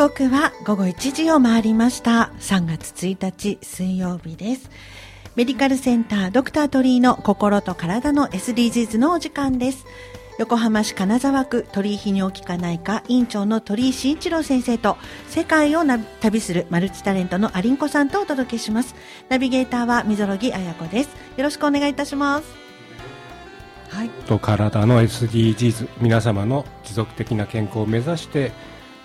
[0.00, 2.32] 刻は午後1時を回りました。
[2.40, 4.70] 3月1日水曜日です。
[5.36, 9.84] メディカルセンタードクター鳥居の心と体の SDGs のお時間です。
[10.38, 14.96] 横浜市金沢区鳥居泌尿器科内科院長の鳥居慎一郎先生と
[15.28, 15.82] 世界を
[16.20, 18.94] 旅するマルチタレントのアリンコさんとお届けします。
[19.28, 21.10] ナビゲーターは溝呂木彩子です。
[21.36, 22.48] よろしくお願いいたします。
[23.90, 28.52] はい、と体の SDGs 皆様の持続的な健康を目指して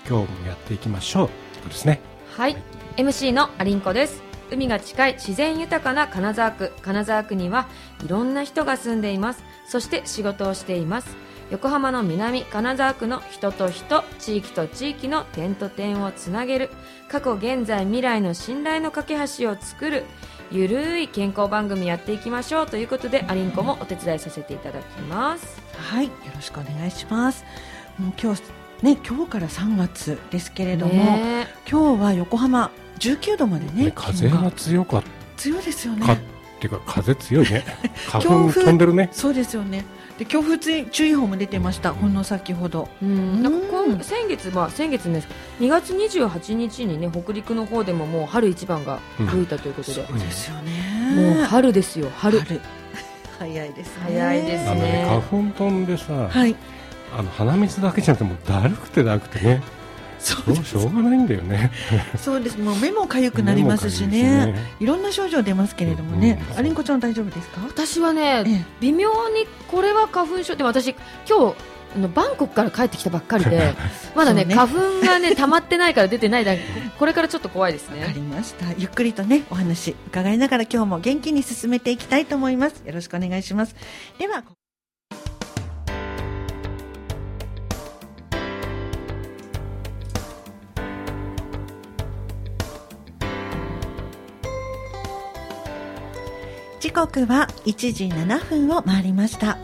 [0.08, 1.28] 今日もやっていきましょう。
[1.28, 2.00] ということですね。
[2.32, 2.64] はい、はい、
[2.98, 4.22] MC のアリンコです。
[4.52, 6.72] 海が近い自然豊かな金沢区。
[6.82, 7.68] 金沢区には
[8.04, 9.44] いろんな人が住んでいます。
[9.68, 11.16] そして仕事をしています。
[11.52, 16.70] 横浜の南金沢区の人と人地域と地域の点と点をつなげる。
[17.10, 20.06] 過去現在未来の信頼の架け橋を作る
[20.52, 25.62] ゆるい健康番組やっていきましょうということでアリンコもお手伝いさせていただきます。
[25.78, 26.06] はい。
[26.06, 27.44] よろしくお願いします。
[27.98, 28.44] もう今日
[28.82, 36.06] ね今日から3月ですけれども、ね、今日は横浜19度までね風が強かった強いですよね。
[36.14, 36.18] っ
[36.60, 37.64] ていうか風強いね。
[38.08, 39.10] 花粉飛んでるね。
[39.12, 39.86] そうですよね。
[40.18, 42.88] で強風注意報も出てました、ほんの先ほど。
[43.02, 43.44] うん。
[43.44, 45.28] なんか今先月、まあ、先月です。
[45.60, 51.36] 2月28日にね北陸の方でももう春一番が吹いたということで、そうですよね。
[51.36, 52.40] もう春ですよ春。
[52.40, 52.62] 春。
[53.38, 54.04] 早いですね。
[54.04, 54.76] 早いですね。
[54.76, 56.56] ね花粉飛んでさ、はい、
[57.18, 59.64] あの鼻水だけじゃなくてもだるくてだるくてね。
[60.18, 61.72] そうしょうがないんだよね。
[62.18, 62.58] そうです。
[62.60, 67.62] もう目も痒くなりますしね、ね、いろんな症状出ますけれどもね、うん、アリンコちゃん大丈夫ですか？
[67.68, 70.96] 私はね、ええ、微妙にこれは花粉症で私
[71.30, 71.54] 今
[71.94, 73.76] 日のバンコクから帰ってきたばっかりで
[74.16, 76.54] まだね、ね、花粉がね溜まってないから出てないだ
[76.98, 78.02] これからちょっと怖いですね。
[78.02, 78.66] わかりました。
[78.78, 82.82] ゆっくりとねお話伺いながら今日も元気に進めていきたいと思います。
[82.86, 83.76] よろしくお願いします。
[84.18, 84.44] では
[96.96, 99.58] 刻は1時7分を回りました。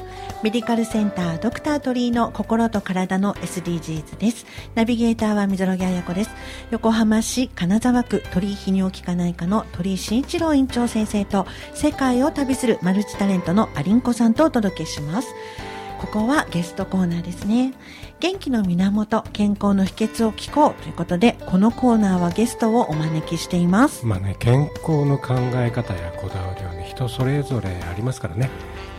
[0.43, 4.45] メディカルセンタードクター鳥居の心と体の SDGs です。
[4.75, 6.31] ナビゲーターは水呂木彩子です。
[6.71, 15.29] 横浜市金沢区鳥居泌尿器科内科の鳥居慎一郎院長先生と世界を旅するマルチタレントのアリンコさんとお届けします。
[16.01, 17.73] ここはゲストコーナーですね。
[18.19, 24.05] 元気の源健康の秘訣を聞こうということでこのコーナーはゲストをお招きしています。
[24.05, 26.70] まあね健康の考え方やこだわりは
[27.07, 28.49] 人それぞれありますからね。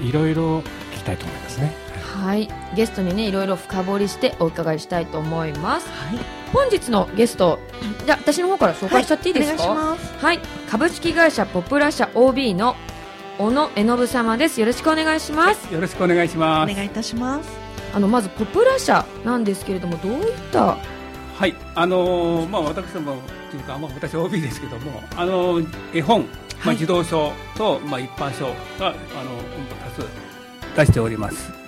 [0.01, 0.63] いろいろ聞
[0.99, 1.73] きたいと思いますね。
[2.17, 2.49] はい。
[2.75, 6.19] ゲストにねいろいろ深掘りしてお伺いしたいと思います、はい、
[6.53, 7.59] 本日のゲスト
[8.05, 9.65] じゃ私の方から紹介しちゃっていいですか？
[9.65, 10.41] はい、はい、
[10.71, 12.77] 株式会社ポプラ社 OB の
[13.39, 14.61] 小野絵信様です。
[14.61, 16.73] よろしくお願いします、はい、よろしくお願いします。
[16.73, 17.49] お願いいたします。
[17.95, 20.77] あのまずポプラ社なんですけれどもどういった
[21.37, 21.55] はい。
[21.75, 23.17] あのー、まあ私ども
[23.51, 25.67] というかまあ私 OB ですけどもあのー、
[25.99, 26.27] 絵本
[26.65, 28.47] まあ、児童書と、まあ、一般書
[28.79, 28.95] があの
[29.85, 30.07] 多数
[30.77, 31.63] 出しております。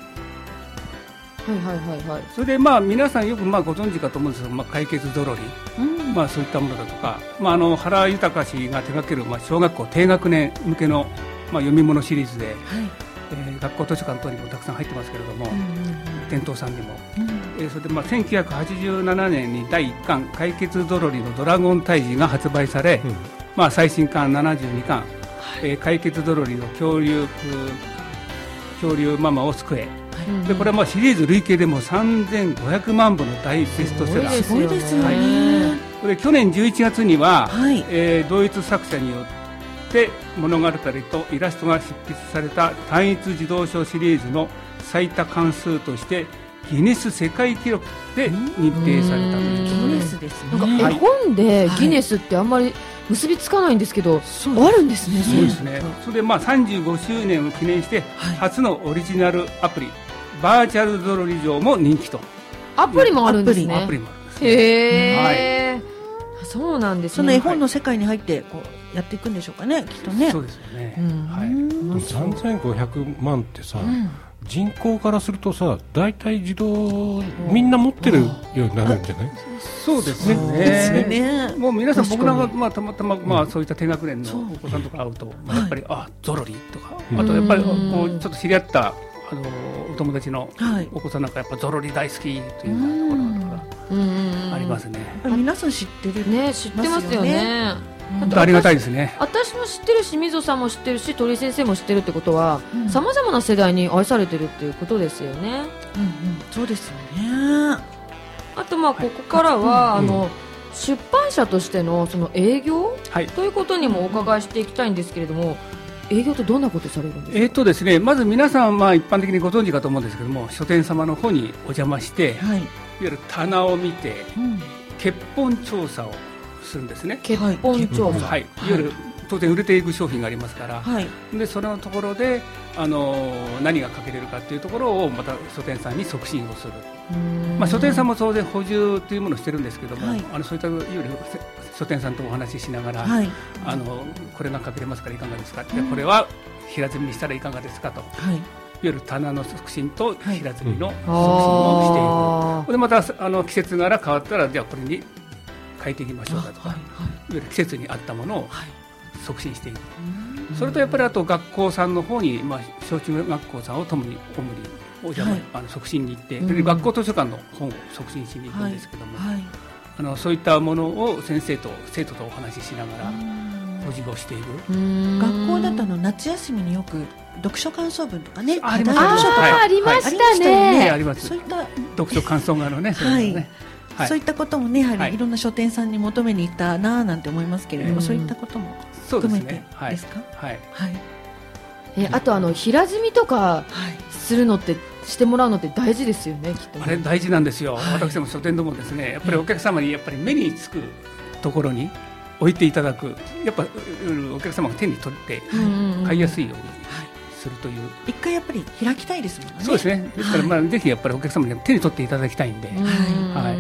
[1.47, 2.23] はいはいはいはい。
[2.35, 5.41] それでまあ皆さんよくまあご存知かと思うんですけど、まあ解決ぞろり、
[5.79, 11.05] うん、まあそういったものだとか、まああの原豊氏が手掛けるまあ小学校低学年向けの
[11.53, 12.55] まあ読み物シリーズで、はい、
[13.33, 23.03] えー、学校図書館等にもたくさん入ってますけれども、うんうんうん、店頭さんにも、うん、えー、それでまあ1987年に第1巻解決ぞろりのドラゴン退治が発売され。
[23.57, 25.07] うんまあ、最新刊72巻、はい、
[25.63, 27.27] えー、解決ぞろりの恐竜
[28.81, 34.43] 恐竜ママを救え、はい、でこれはまあシリーズ累計でも3500万部の大ベストセラー。
[34.43, 40.79] すごいですよね、はい、で去年11月には、はい、えー、同一作者によって物語と
[41.33, 44.49] イラストが執筆された単一自動書シリーズの
[44.81, 46.27] 最多関数として
[46.71, 47.85] ギネス世界記録
[48.17, 50.59] で認定されたということで、ギネスですね。
[50.59, 52.73] なんか絵本でギネスってあんまり、
[53.11, 55.23] 結びつかないんですけど、あるんですね。
[55.23, 55.83] そうですね。
[56.05, 58.03] それでまあ35周年を記念して
[58.39, 59.89] 初のオリジナルアプリ、
[60.43, 62.21] バーチャルゾロリ城も人気と。
[62.77, 63.75] アプリもあるんですね。
[63.75, 64.51] アプリもあるんです、ね。
[64.51, 65.75] へえ。
[65.75, 65.83] はい。
[66.45, 68.63] そうなんです、ね、その絵本の世界に入ってこ
[68.93, 70.31] うやっていくんでしょうかね、きっとね。
[70.31, 70.95] そうですよね。
[71.31, 71.49] はい。
[71.49, 73.79] 3500万ってさ、
[74.45, 79.31] 人口からするとさ大体自動みんな持ってるようになるんじゃない？
[79.85, 81.05] そうですね。
[81.09, 81.55] ね。
[81.57, 87.71] もう皆さん僕らが、まあ、たまたま、まあ、そういった低学年のお子さんとか会うと、まあ、やっぱり、あゾロリとかあとやっぱりこ
[88.05, 89.43] うちょっと知り合ったあの
[89.93, 90.51] お友達の
[90.93, 92.33] お子さんなんかやっぱゾロリ大好きとい。
[92.37, 93.97] うようなところ
[94.51, 94.99] がありますね。
[95.25, 97.94] 皆さん知ってるね知ってますよね。
[98.37, 99.15] ありがたいですね。
[99.19, 105.65] 私も知ってるし水さんも知ってるし鳥居先生も知ってるってことはさまざまな世代に愛されてるっていうことですよね。
[105.97, 106.11] うんうん、
[106.51, 107.95] そうですよね。
[108.57, 110.29] あとまあここからは、あの、
[110.73, 115.57] 出版社としてのその営業、はい、ということにもお伺いしていきたいんですけれども、
[116.11, 122.69] 営業ってどんなことされるんですか、えーとですね、まず皆さん、まあ、一般的にご存知かと思うんですけども書店様の方にお邪魔して、はい、いわ
[123.01, 124.63] ゆる棚を見て、うん、
[124.99, 126.13] 結本調査を
[126.65, 127.21] するんですね。
[127.23, 128.45] 結本調査、はい、い。
[128.45, 128.93] わゆる
[129.27, 132.43] 当然売れていく商品がありますから、はい、でそのところで
[132.77, 136.75] あの何がかけれるかというところをまた書店さんに促進をする、
[137.59, 141.09] まあ、書店さんも当然補充というものをしてるんですけども、はい、あのそういったいわゆる
[141.75, 143.31] 書店さんとお話ししながら、はい、
[143.65, 144.05] あの
[144.37, 146.29] これがかけれますからいかがですか、でこれは
[146.69, 147.91] 平積みにしたらいかがですか？
[147.91, 148.03] と。
[148.03, 148.37] はい。
[148.37, 148.43] いわ
[148.83, 155.03] ゆる棚の促進と平積みの促進をしている、でまたあの季節柄変わったらじゃあこれに
[155.85, 156.79] 変えていきましょうかとか、いわ
[157.29, 158.49] ゆる季節に合ったものを
[159.27, 159.81] 促進していく、
[160.59, 169.45] それとやっぱりあと学校さんの方に、まあ、小中学校さんをともに主にお邪魔、はい、あの促進に行って、うん、学校図書館の本を促進しに行くんですけども、はいはい、
[169.99, 173.13] あのそういったものを先生と生徒とお話ししながら
[173.85, 174.45] 保持をしている。
[175.21, 177.05] 学校だとの夏休みによく
[177.37, 181.67] 読書感想文とかねありましたありましたね、そういった
[181.97, 182.93] 読書感想画のね。
[182.93, 183.47] はい
[184.09, 185.19] そういったこともねやはりい。
[185.19, 188.77] ろんな書店さんに求めに行ったなあなんて思いますけれども、そういったことも
[189.09, 190.21] 含めてですか？
[190.37, 190.97] はい、はい。
[191.97, 193.65] えあとあの平積みとか
[194.11, 200.83] するのってしてもらうのって大事ですよね、きっと、あれ大事なんですよ、はい、私も書店でもですねやっぱりお客様にやっぱり目につく
[201.43, 201.91] ところに
[202.41, 203.15] 置いていただく。
[203.45, 203.65] やっぱ
[204.35, 205.43] お客様が手に取って
[206.05, 206.63] 買いやすいように
[207.39, 207.75] するという、
[208.07, 209.65] 一回やっぱり開きたいですもんね。
[209.65, 210.11] そうですね。
[210.17, 213.57] ですからまあ、ぜひやっぱりお客様に手に取っていただきたいんで、はい、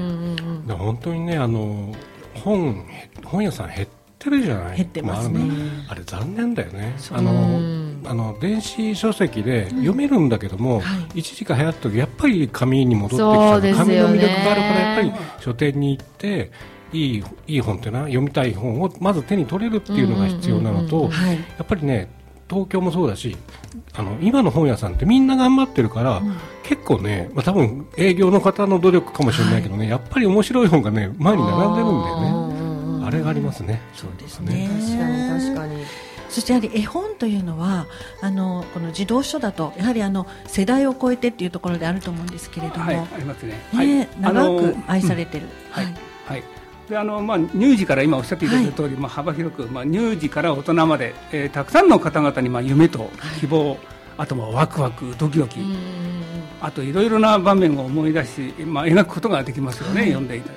[0.73, 1.95] 本当にねあの
[2.35, 2.85] 本
[3.25, 3.89] 本屋さん減っ
[4.19, 4.79] てるじゃない？
[4.79, 5.55] 減ってますね、ま
[5.89, 6.97] あ、あれ残念だよね。
[7.13, 7.61] あの
[8.07, 16.51] あの電子書籍で読めるんだけども、うんはい、一時期流行った時やっぱり紙に戻ってきた、紙の魅力があるからやっぱり書店に行って
[16.93, 21.11] いいいい本っていうのは読みたい本をまず手に取れるっていうのが必要なのと、や
[21.63, 22.09] っぱりね
[22.49, 23.37] 東京もそうだし
[23.94, 32.44] あの今の本屋さんってみんな頑張ってるから、うん、結構ね、まあ、多分営業の方の努力かもしれないけどね、はい、やっぱり面白い本がね前に並んでるんだよね。
[33.06, 33.81] あれがありますね。
[33.94, 34.69] そうですね。
[34.73, 35.85] 確かに確かに。
[36.31, 37.87] そしてやはり絵本というのは
[38.20, 43.61] あのこの児童書だとやはりあの世代を超えてっていうところであると思うんですけれども、はい、ありますね。
[43.75, 45.46] ね、長く愛されてる。
[45.70, 45.94] はい。
[46.26, 46.43] はい。
[46.89, 53.11] であのまあ、乳児から今おっしゃっていただいた通り、はい、まあ、幅広く、まあ、乳児から大人まで、えー、たくさんの方々に、まあ、夢と
[53.41, 53.79] 希望、はい、
[54.19, 55.61] あとまあワクワクドキドキ
[56.61, 60.55] あといろいろな場面を思い出し、まあ、描くことができますよね、はい、読んでいただ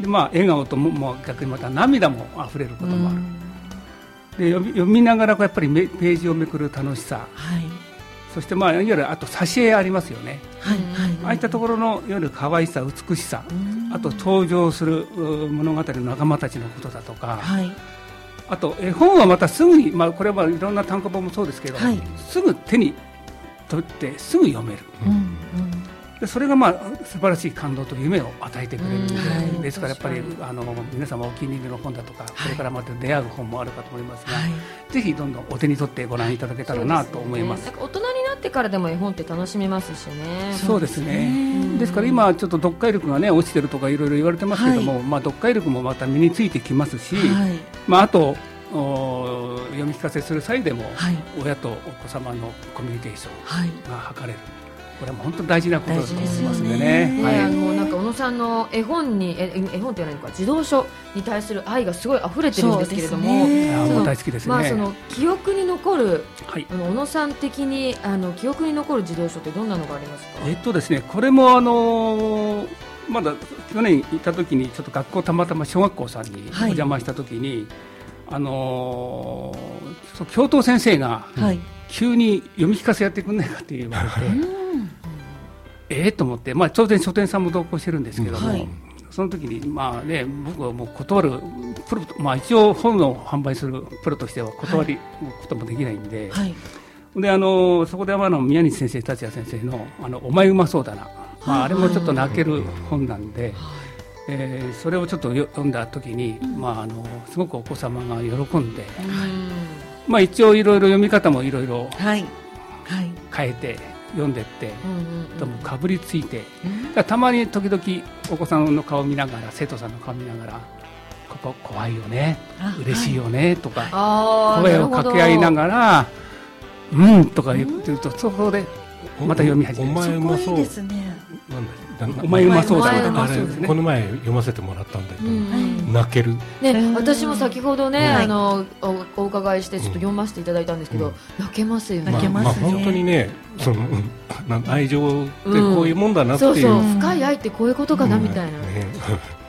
[0.00, 3.18] でまあ、笑顔とも、まあ、逆にまた涙もあふれることもある、
[4.36, 7.62] で読み読みながらやっぱりページをめくる楽しさ、はい、
[8.34, 13.44] そして、まあ、いわゆるあと挿絵ありますよね、はいはい、ああいったところのいわゆる可愛さ美しさ
[13.92, 17.72] あと登場する物語の仲間たちのことだとか、はい、
[18.48, 22.92] あと絵本はまたすぐに、まあ、これはいろんな単行本もそうですけど、はい、すぐ手に
[23.68, 24.80] 取ってすぐ読める。
[25.06, 25.83] うんうん
[26.20, 40.54] でそれがまあ素晴らしい感動と夢を与えてくれるので、はい、ですからやっぱりあの皆様お気に入りの本だとか、これからまた出会う本もあるかと思いますが、はい、ぜひどんどんお手に取ってご覧いただけたらなと思います、ね、大人になってからでも絵本って楽しめますしね。
[40.54, 41.78] そうですね。
[41.78, 47.16] ですから今ちょっと読解力がね落ちてるとかいろいろ言われてますけども、はい、まあ読解力もまた身についてきますし、
[47.88, 48.36] まああと
[48.70, 50.84] 読み聞かせする際でも、
[51.40, 54.38] 親とお子様のコミュニケーションが図れる、
[55.00, 57.12] これは本当に大事なことだと思いますんでね。
[57.12, 64.48] ねはい、あのなんか小野さんの絵本に絵絵本っていうのか児童書に対する愛がすごい溢れてるんですけれども、もう大好きですね。
[64.48, 70.30] まあその記憶に残る、はい、あの小野さん的にあの記憶に残る児童書ってどんなのがありますか？
[70.46, 72.66] えっとですねこれもあの
[73.08, 73.34] まだ
[73.72, 77.66] 去年行った時にちょっと学校たまたま小学校さんにお邪魔した時に、はい、
[78.30, 79.54] あの
[80.30, 81.60] 教頭先生が、はい、
[81.94, 84.14] 急に読み聞かせやってくんないかって言われて。
[85.90, 88.68] ええと思って、まあ、当然書店さんも同行してるんですけども、はい、
[89.10, 91.30] その時に、まあね、僕はもう断る
[91.88, 96.54] プロ、まあ、一応本を販売するプロとしては断りこともできないんで、はい、
[97.16, 101.06] であのそこであの宮西先生、達也先生の「あのお前うまそうだな」
[101.46, 103.54] まあ、あれもちょっと泣ける本なんで。
[104.26, 108.82] えー、それをちょっと読んだ時に、まあ、あのすごくお子様が喜んで、
[110.06, 111.50] まあ、一応いろいろ読み方もい。
[111.50, 111.66] ろい。
[111.66, 113.78] ろ変えて、
[114.12, 114.72] 読んでって、
[115.38, 116.44] ともかぶりついて、
[117.06, 117.82] たまに時々
[118.30, 120.60] お子さんの顔見ながら生徒さんの顔見ながら
[121.28, 122.38] ここ怖いよね
[122.80, 123.88] 嬉しいよね、とか
[124.62, 126.06] 声を掛け合いながら
[126.92, 128.64] うんとか言ってるとそこで
[129.20, 129.92] また読み始める。
[129.92, 130.56] お前う。
[130.56, 131.16] ですね。
[132.22, 132.92] お前うまそうだ
[133.66, 135.30] この前読ませてもらったんだけど、
[135.94, 136.34] 泣ける。
[136.60, 138.66] ね私も先ほどねあの
[139.16, 142.10] お伺いしてちょっと読ませていただいたんですけど泣けますよね。
[142.10, 143.86] 泣けます本当にねその
[144.68, 146.54] 愛情ってこういうもんだなっていう。
[146.54, 146.82] そうそう。
[146.82, 148.58] 深い愛ってこういうことかなみたいな。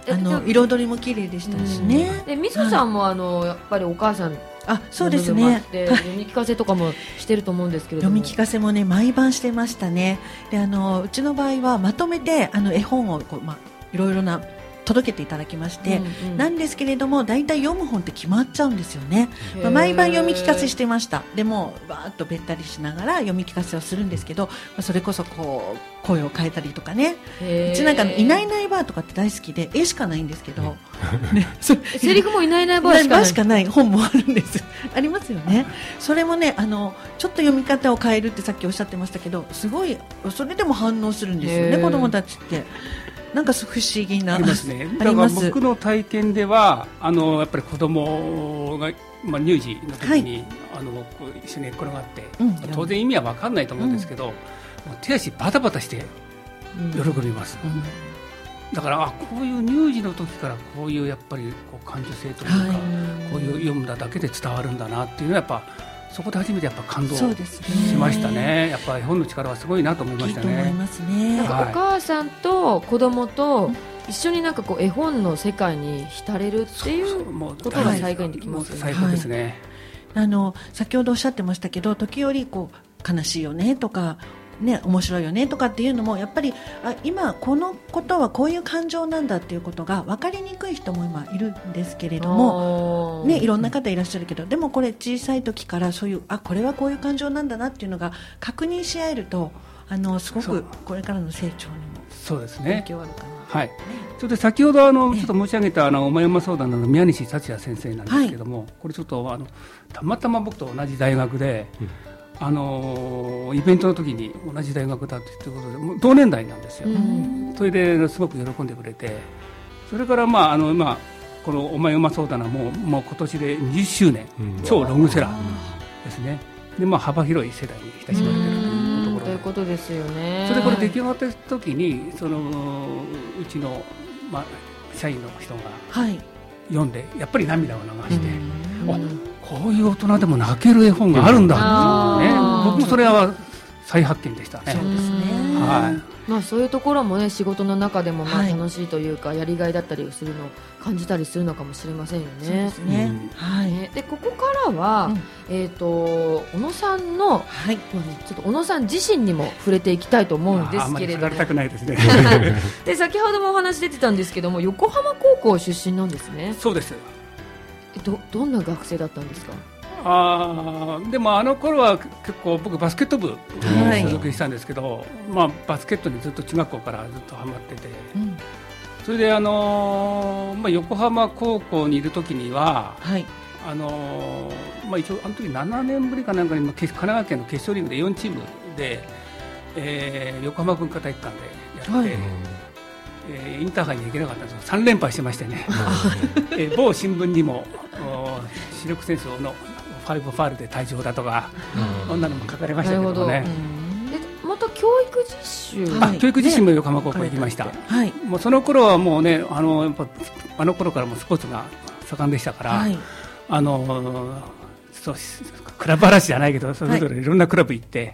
[0.07, 2.23] あの彩りも綺麗でしたしね。
[2.27, 4.37] でみそさんもあのやっぱりお母さん
[4.67, 5.63] あそうですね。
[5.71, 10.19] 読み聞かせとかもしてると思うんですけれど読み聞かせもね毎晩してましたね。
[10.51, 13.57] であのうちの場合はまとめてあの絵本をこう、まあ、
[13.93, 14.41] いろいろな
[14.85, 19.29] 届けていただきまして、うんうん、なんですけれども大体読む本って決まっちゃうんですよね、
[19.61, 21.23] まあ、毎晩読み聞かせしてました。
[21.35, 27.15] でもバーッとべったりしながら読み聞かせをするんですけど、まあ、それこそこう声を変えたりとかね。
[27.41, 30.77] うちなんかいないいないばーとかって大好きで絵しかないんですけど、
[31.33, 33.25] ね、セリフもいないいないばーしかない。
[33.25, 34.63] しかない本もあるんです。
[34.95, 35.65] ありますよね。
[35.99, 39.97] それもねあのちょっと読み方を変えるってさっきおっしゃってましたけどすごい
[40.31, 42.63] それでも反応するんですよね子供たちって。
[43.33, 44.87] なんか不思議なありますね。
[44.97, 48.93] だから僕の体験ではあのやっぱり子供が
[49.25, 50.45] まあ乳児の時に、はい、
[50.79, 54.33] あのこう一緒に寝転がって、うん、当然意味は分かんないと思うんですけど、うん、
[55.01, 56.05] 手足バタバタして
[56.93, 57.57] 喜びます。
[57.63, 57.83] うん、
[58.73, 65.63] だからあこういう乳児の時からこういうやっぱりこう感受性というか、はい、こういう読んだだけで伝わるんだなっていうのはやっぱ
[66.15, 67.23] そこで初めてやっぱ感動し
[67.97, 68.35] ましたね。
[68.35, 70.73] ねやっぱり本の力はすごいなと思いましたね。
[71.09, 73.71] ねなんかお母さんと子供と
[74.07, 78.81] 一緒になんかこう絵本の世界に浸れるっていうことが再現できますよね。
[78.81, 79.59] 最高ですね。
[80.13, 84.17] はい、あの先ほどおっしゃってましたけど時折こう悲しいよねとか
[84.61, 99.51] ね、面白いよねとかっていうのもやっぱりあ今、このことはこういう感情なんだっていうことが分かりにくい人も今いるんですけれども、ね、いろんな方いらっしゃるけどでもこれ小さい時からそういうあこれはこういう感情なんだなっていうのが確認し合えると
[99.87, 102.83] あのすごくこれからの成長にもそうですね。
[102.85, 103.29] 影響あるかな。
[103.47, 103.71] はい、
[104.19, 109.47] ちょっと先ほどあのちょっと申し上げたあのお前山相談の宮西達也先生なんですけども、はい、これちょっとあの
[109.93, 116.89] たまたま僕と同じ大学で、うんあのイベントの時に同じ大学だっていうことでもう同年代なんですよ、
[117.57, 119.17] それですごく喜んでくれて
[119.89, 120.97] それからまああの今
[121.45, 124.25] この「お前うまそうだな」もうもう今年で20周年、
[124.63, 126.39] 超ロングセラーですね。
[126.79, 130.45] で、まあ、幅広い世代に親しまれてるというところということですよね。
[130.47, 132.39] それでこれ出来上がった時にその
[133.41, 133.81] うちの、
[134.31, 134.45] まあ、
[134.93, 135.61] 社員の人が
[136.67, 138.27] 読んで、やっぱり涙を流して、
[138.87, 138.97] あ
[139.47, 141.55] こういう大人でも泣ける絵本があるんだ。
[142.19, 142.29] ね。
[142.65, 143.33] 僕もそれは
[143.85, 144.73] 再発見でしたね。
[144.73, 145.17] そうですね。
[145.59, 146.15] はい。
[146.27, 150.49] まあ、そういうところもね仕事の中でもまあ楽しいというか、やりがいだったりするのを
[150.83, 152.33] 感じたりするのかもしれませんよね。
[152.39, 155.11] そうですね、はい、でここからは、
[155.49, 161.95] うん、えっ、ー、と小野さんの、はい、ちょっと小野さん自身にも触れていきたいと思うんですけれども、たくないですね。
[162.85, 166.55] で先ほどもお話出てたんですけども横浜高校出身なんですね。
[166.59, 166.95] そうです。
[168.03, 169.53] どどんな学生だったんですか？
[170.07, 178.37] あでもあの頃は結構僕バスケット部所属したんですけど、はい、まあ、バスケットにずっと中学校からずっとハマってて、うん、
[179.03, 183.25] それで、あのー、まあ、横浜高校にいる時には、はい、
[183.67, 188.41] あのー、まあ、一応あの時7年ぶりかなんかに神奈川県の決勝リーグで4チーム
[188.77, 189.03] で、
[189.75, 191.41] えー、横浜文化体育館で
[191.79, 191.91] やって。
[191.91, 192.54] はい
[193.29, 194.71] えー、インターハイに行けなかったんです。
[194.71, 195.65] 3連敗してましてね、
[196.51, 197.65] えー、某新聞にも
[198.81, 199.53] 視力戦争の
[200.05, 201.49] ファイブファールで退場だとか、
[202.07, 203.45] そんなのも書かれましたけどもね。
[204.45, 210.07] また教育実習、あ教育実習も横浜高校行きました、はい、もうその頃はもうねあのやっぱ
[210.59, 211.65] あの頃からもスポーツが
[212.05, 212.97] 盛んでしたから、はい、
[213.49, 214.41] あの
[214.93, 215.15] そう
[215.77, 218.11] クラブ嵐じゃないけどそれぞれいろんなクラブ行って、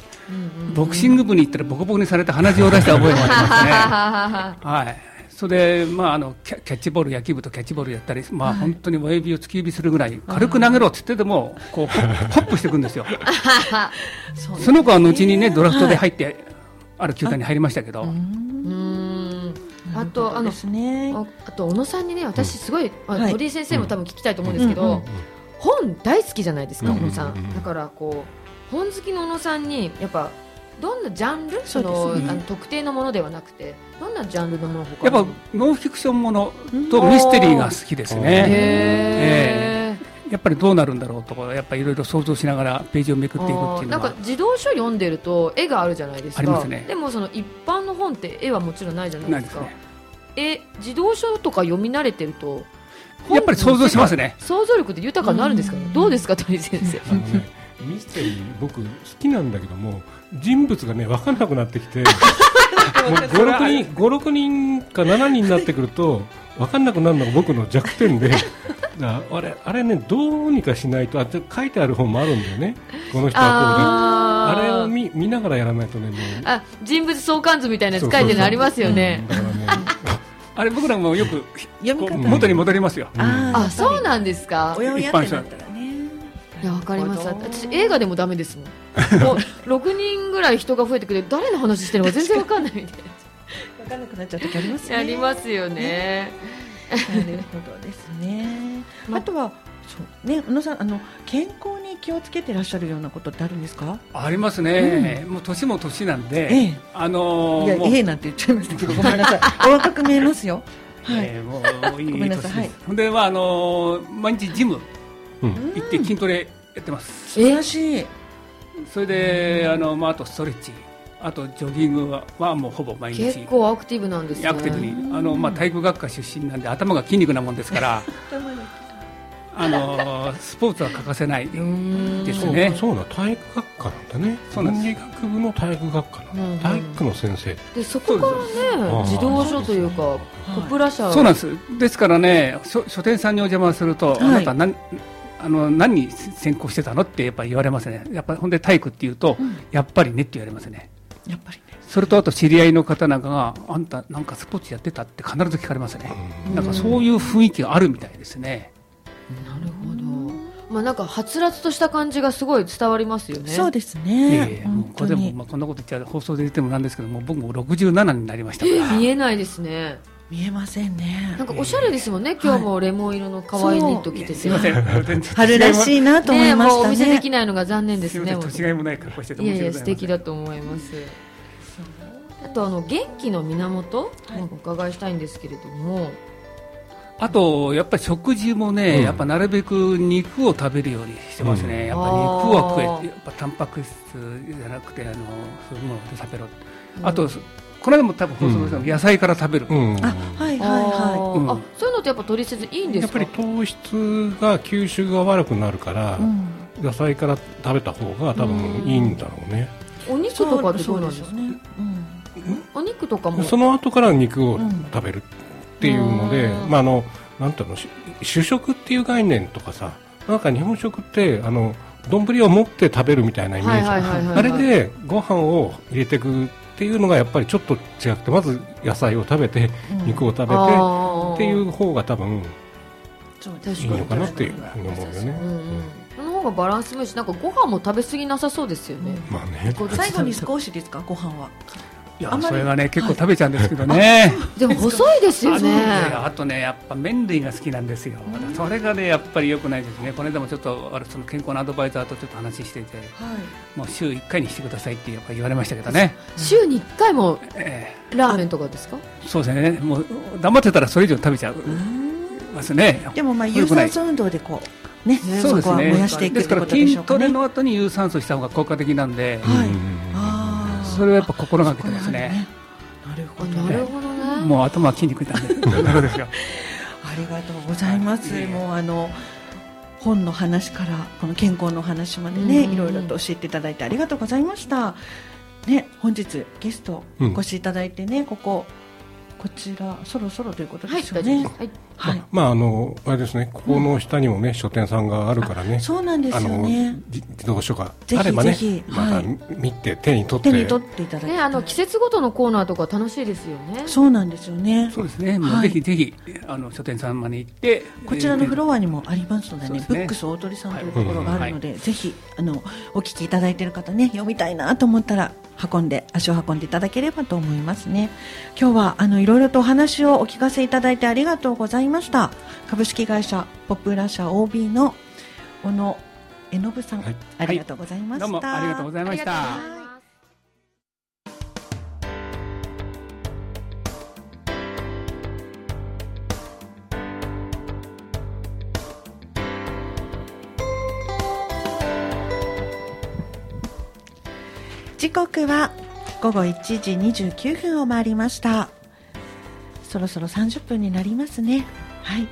[0.74, 3.72] ボクシング部に行ったらボコボコにされて鼻血を出した覚えもありますね。
[4.70, 5.12] はい。
[5.42, 13.08] それで、まあ、あのキャッチボール野球部とキャッチボールやったり、まあ、本当に親指を突き指するぐらい軽く投げろって言っててもこうホップしていくんですよ。
[14.60, 16.46] その子は後にねドラフトで入って、
[17.00, 18.06] ある球団に入りましたけど。
[19.94, 20.52] あとあの
[21.46, 25.02] あと小野さんにね私すごい、鳥居先生も多分聞きたいと思うんですけど、
[25.62, 27.54] 本大好きじゃないですか、小野さん。
[27.54, 28.26] だからこ
[28.72, 30.32] う本好きの小野さんにやっぱ
[30.82, 36.52] どんなジャンルその、ね、あの特定のものではなくてどんなジャンルのものやっぱノンフィクションもの
[36.90, 38.46] とミステリーが好きですね。
[38.50, 43.86] えー、やっぱりどうなるんだろうとかやっぱりいろいろ想像しながらページをめくっていくっていうのは。
[43.86, 46.40] なんか児童書読んでると絵があるじゃないですか。
[46.42, 49.62] あります、ね、でもその一般の本って絵はもちろんないじゃないですか。
[50.36, 52.64] え児童書とか読み慣れてると
[53.30, 54.36] やっぱり想像しますね。
[54.40, 57.46] 想像力って豊かになるんですかね、どうですか鳥先生、ね、
[57.82, 58.88] ミステリー僕好
[59.20, 60.02] きなんだけども
[60.34, 62.04] 人物がね分かんなくなってきて
[63.02, 66.22] 56人 ,56 人か7人になってくると
[66.58, 68.32] 分かんなくなるのが僕の弱点で
[69.02, 72.76] あれあれねどうにかしないとあ書いてある本もあるんだよね。
[73.12, 74.72] この人はこうで。
[74.72, 76.18] あれを見見ながらやらないとねもう。
[76.46, 79.66] あ人物相関図みたいなやつ書いてるのありますよね、だからね
[80.62, 81.44] あれ僕らもよく
[81.82, 83.10] 元に戻りますよ。
[83.18, 84.76] あ、そうなんですか。
[84.78, 85.94] おやおやってなったらね。
[86.62, 87.26] いやわかります。
[87.26, 88.68] 私映画でもダメですもん。
[89.26, 93.84] もう六人ぐらい人が増えてくて誰の話してるのか全然わかんないみたいな。
[93.84, 94.96] わかんなくなっちゃう時ありますね。
[94.98, 96.32] ありますよね。
[96.92, 98.84] なるほどですね。
[99.12, 99.52] あとは
[99.92, 104.00] そうね、宇野さんあの健康に気をつけてらっしゃるようなことってあるんですか？
[104.14, 105.24] ありますね。
[105.26, 109.40] うん、もう年も年なんで、ええ、あのー、いやええなんて言っちゃいましたけどごめんなさい。
[109.68, 110.64] お若く見えますよ。
[111.04, 111.26] はい。
[111.26, 112.52] えー、もういいごめんなさい。
[112.52, 112.72] はい。
[112.88, 114.80] ほんではあのー、毎日ジム
[115.42, 117.34] 行って筋トレやってます。
[117.34, 118.06] 素晴らしい。
[118.92, 120.72] それであのまああとストレッチ。
[121.24, 128.02] あとジョギングははもうほぼ毎日結構アクティブなんですねアクティブにあの、まあ、体育学科出身なんで頭が筋肉なもんですから
[129.64, 132.74] あのスポーツは欠かせないですね。
[132.76, 134.38] そうな体育学科なんだね。
[134.56, 137.56] 文理学部の体育学科の、体育の先生。
[137.76, 138.32] でそこから
[138.88, 140.18] ね自動書というか
[140.56, 141.48] ポプラ社そうなんです。
[141.80, 144.76] ですからね書書店さんにお邪魔すると、あなた何
[145.40, 148.04] あの何に専攻してたのってやっぱり言われますね。
[148.12, 149.38] やっぱほんで体育っていうと、
[149.72, 150.90] やっぱりねって言われますね。
[151.28, 151.64] やっぱりね。
[151.88, 156.12] それとあと知り合いの方なんかがあんたなんかスポーツやってたって必ず聞かれますね。
[156.56, 158.72] なんかそういう雰囲気があるみたいですね。
[159.48, 160.02] なるほど。
[160.72, 163.52] まあなんかはつらつとした感じがすごい伝わりますよね。
[163.52, 164.64] そうですね。
[164.64, 168.98] えー、これでもまあこんなこと言っちゃ放送で言ってもなんですけども僕も67になりましたから。
[168.98, 170.00] 見えないですね。
[170.30, 171.36] 見えませんね。
[171.38, 172.38] なんかおしゃれですもんね。
[172.42, 174.34] 今日もレモン色の可愛いニット着てて。
[174.34, 174.74] すみません。
[175.36, 176.88] 春らしいなと思いましたね。
[176.88, 178.38] お見せできないのが残念ですね。
[178.40, 180.94] 年がいもない格好してていやいや素敵だと思います。
[182.46, 186.10] あとあの元気の源、お伺いしたいんですけれども。
[187.22, 193.94] あとやっぱり食事もね、うん、やっぱなるべく肉を食べるようにしてますね、うん、やっぱ肉は食えやっぱタンパク質
[194.58, 195.14] じゃなくてあの
[195.70, 196.48] そういうもので食べろ、
[196.98, 197.30] うん、あと
[197.80, 200.60] この間も多分放送したの、野菜から食べる、あはいはいはい、あ
[201.78, 203.20] そういうのってやっぱ取りせずいいんですか？
[203.20, 206.20] やっぱり糖質が吸収が悪くなるから、
[206.80, 209.68] 野菜から食べた方が多分いいんだろうね、
[210.08, 211.32] お肉とかってどうなんですか？
[211.32, 211.60] ね、
[212.76, 213.44] お肉とかも。
[213.44, 214.60] その後から肉を
[214.94, 215.24] 食べる、
[215.82, 217.04] っていうので、まあ、あの
[217.40, 217.76] なんていうの
[218.22, 219.94] 主食っていう概念とかさ
[220.28, 221.74] なんか日本食ってあの
[222.08, 229.70] 丼を持って食べるみたいなイメージあれでご飯を入れていくっていうのがやっぱりちょっと違くてまず野菜を食べて、
[230.06, 235.40] 肉を食べてっていう方が多分いいのかなっていうふうに思うよね。
[236.16, 239.16] その方がバランスもいいしなんかご飯も食べ過ぎなさそうですよね。
[239.30, 239.76] まあね。
[239.92, 241.04] 最後に少しですか？
[241.06, 241.50] ご飯は。
[242.22, 245.84] いやそれがね結構食べちゃうんですけどね、でも細いですよね。
[246.14, 248.20] あとねやっぱ麺類が好きなんですよ、
[248.56, 250.14] それがねやっぱりよくないですね。
[250.14, 253.04] この間もちょっとその健康のアドバイザーとちょっと話してて、は
[253.76, 256.16] い、もう週1回にしてくださいってやっぱ言われましたけどね。
[256.38, 257.40] 週に1回も
[258.16, 259.80] ラーメンとかですか、そうですね。
[259.82, 260.06] もう
[260.40, 261.56] 黙ってたらそれ以上食べちゃう
[262.54, 263.02] ますね。
[263.16, 266.30] でもまあ有酸素運動でこうね、そうですね。
[266.30, 269.70] ですから筋トレの後に有酸素した方が効果的なんで、はい、
[271.02, 272.48] それはやっぱ心がけてますね。
[273.08, 274.46] なるほど、なるほどね。
[274.46, 275.56] もう頭は筋肉なんで。
[275.58, 278.32] ありがとうございます。
[278.46, 279.10] もうあの。
[280.00, 284.96] 本の話からこの健康の話までね、いろいろと教えていただいてありがとうございました。
[285.68, 288.66] ね、本日ゲストお越しいただいてね、ここ
[289.42, 291.44] こちらそろそろということですよね。
[291.58, 291.70] はい。
[291.98, 295.80] はい、まああのあれですね、ここの下にもね、書店さんがあるからね。
[295.80, 297.00] そうなんですよね。
[297.10, 298.56] 自動書があればね、
[298.88, 299.24] また
[299.56, 303.84] 見て手に取って手に取っていただいて、ね、あの季節ごとのコーナーとか楽しいですよね。
[303.88, 304.92] そうなんですよね。
[304.94, 305.40] そうですね。
[305.40, 306.14] もうぜひぜひ
[306.48, 312.62] あの書店さんまで行ってこちらのフロアにもありますのでね、ブックス大鳥さんというところがあるので、ぜひあの
[312.94, 315.32] お聞きいただいている方ね、読みたいなと思ったら
[315.72, 318.10] 運んで足を運んでいただければと思いますね。
[318.60, 322.32] 今日はあのいろいろとお話をお聞かせいただいてありがとうございました。
[322.70, 324.96] 株式会社ポプラ社 OB の
[325.64, 325.98] 小野
[326.52, 329.81] 絵信さん、はい、ありがとうございました、どうもありがとうございました
[345.02, 345.72] 時刻は
[346.22, 348.70] 午後1時29分を回りました。
[349.82, 351.66] そろそろ30分になりますね。
[352.04, 352.28] はい。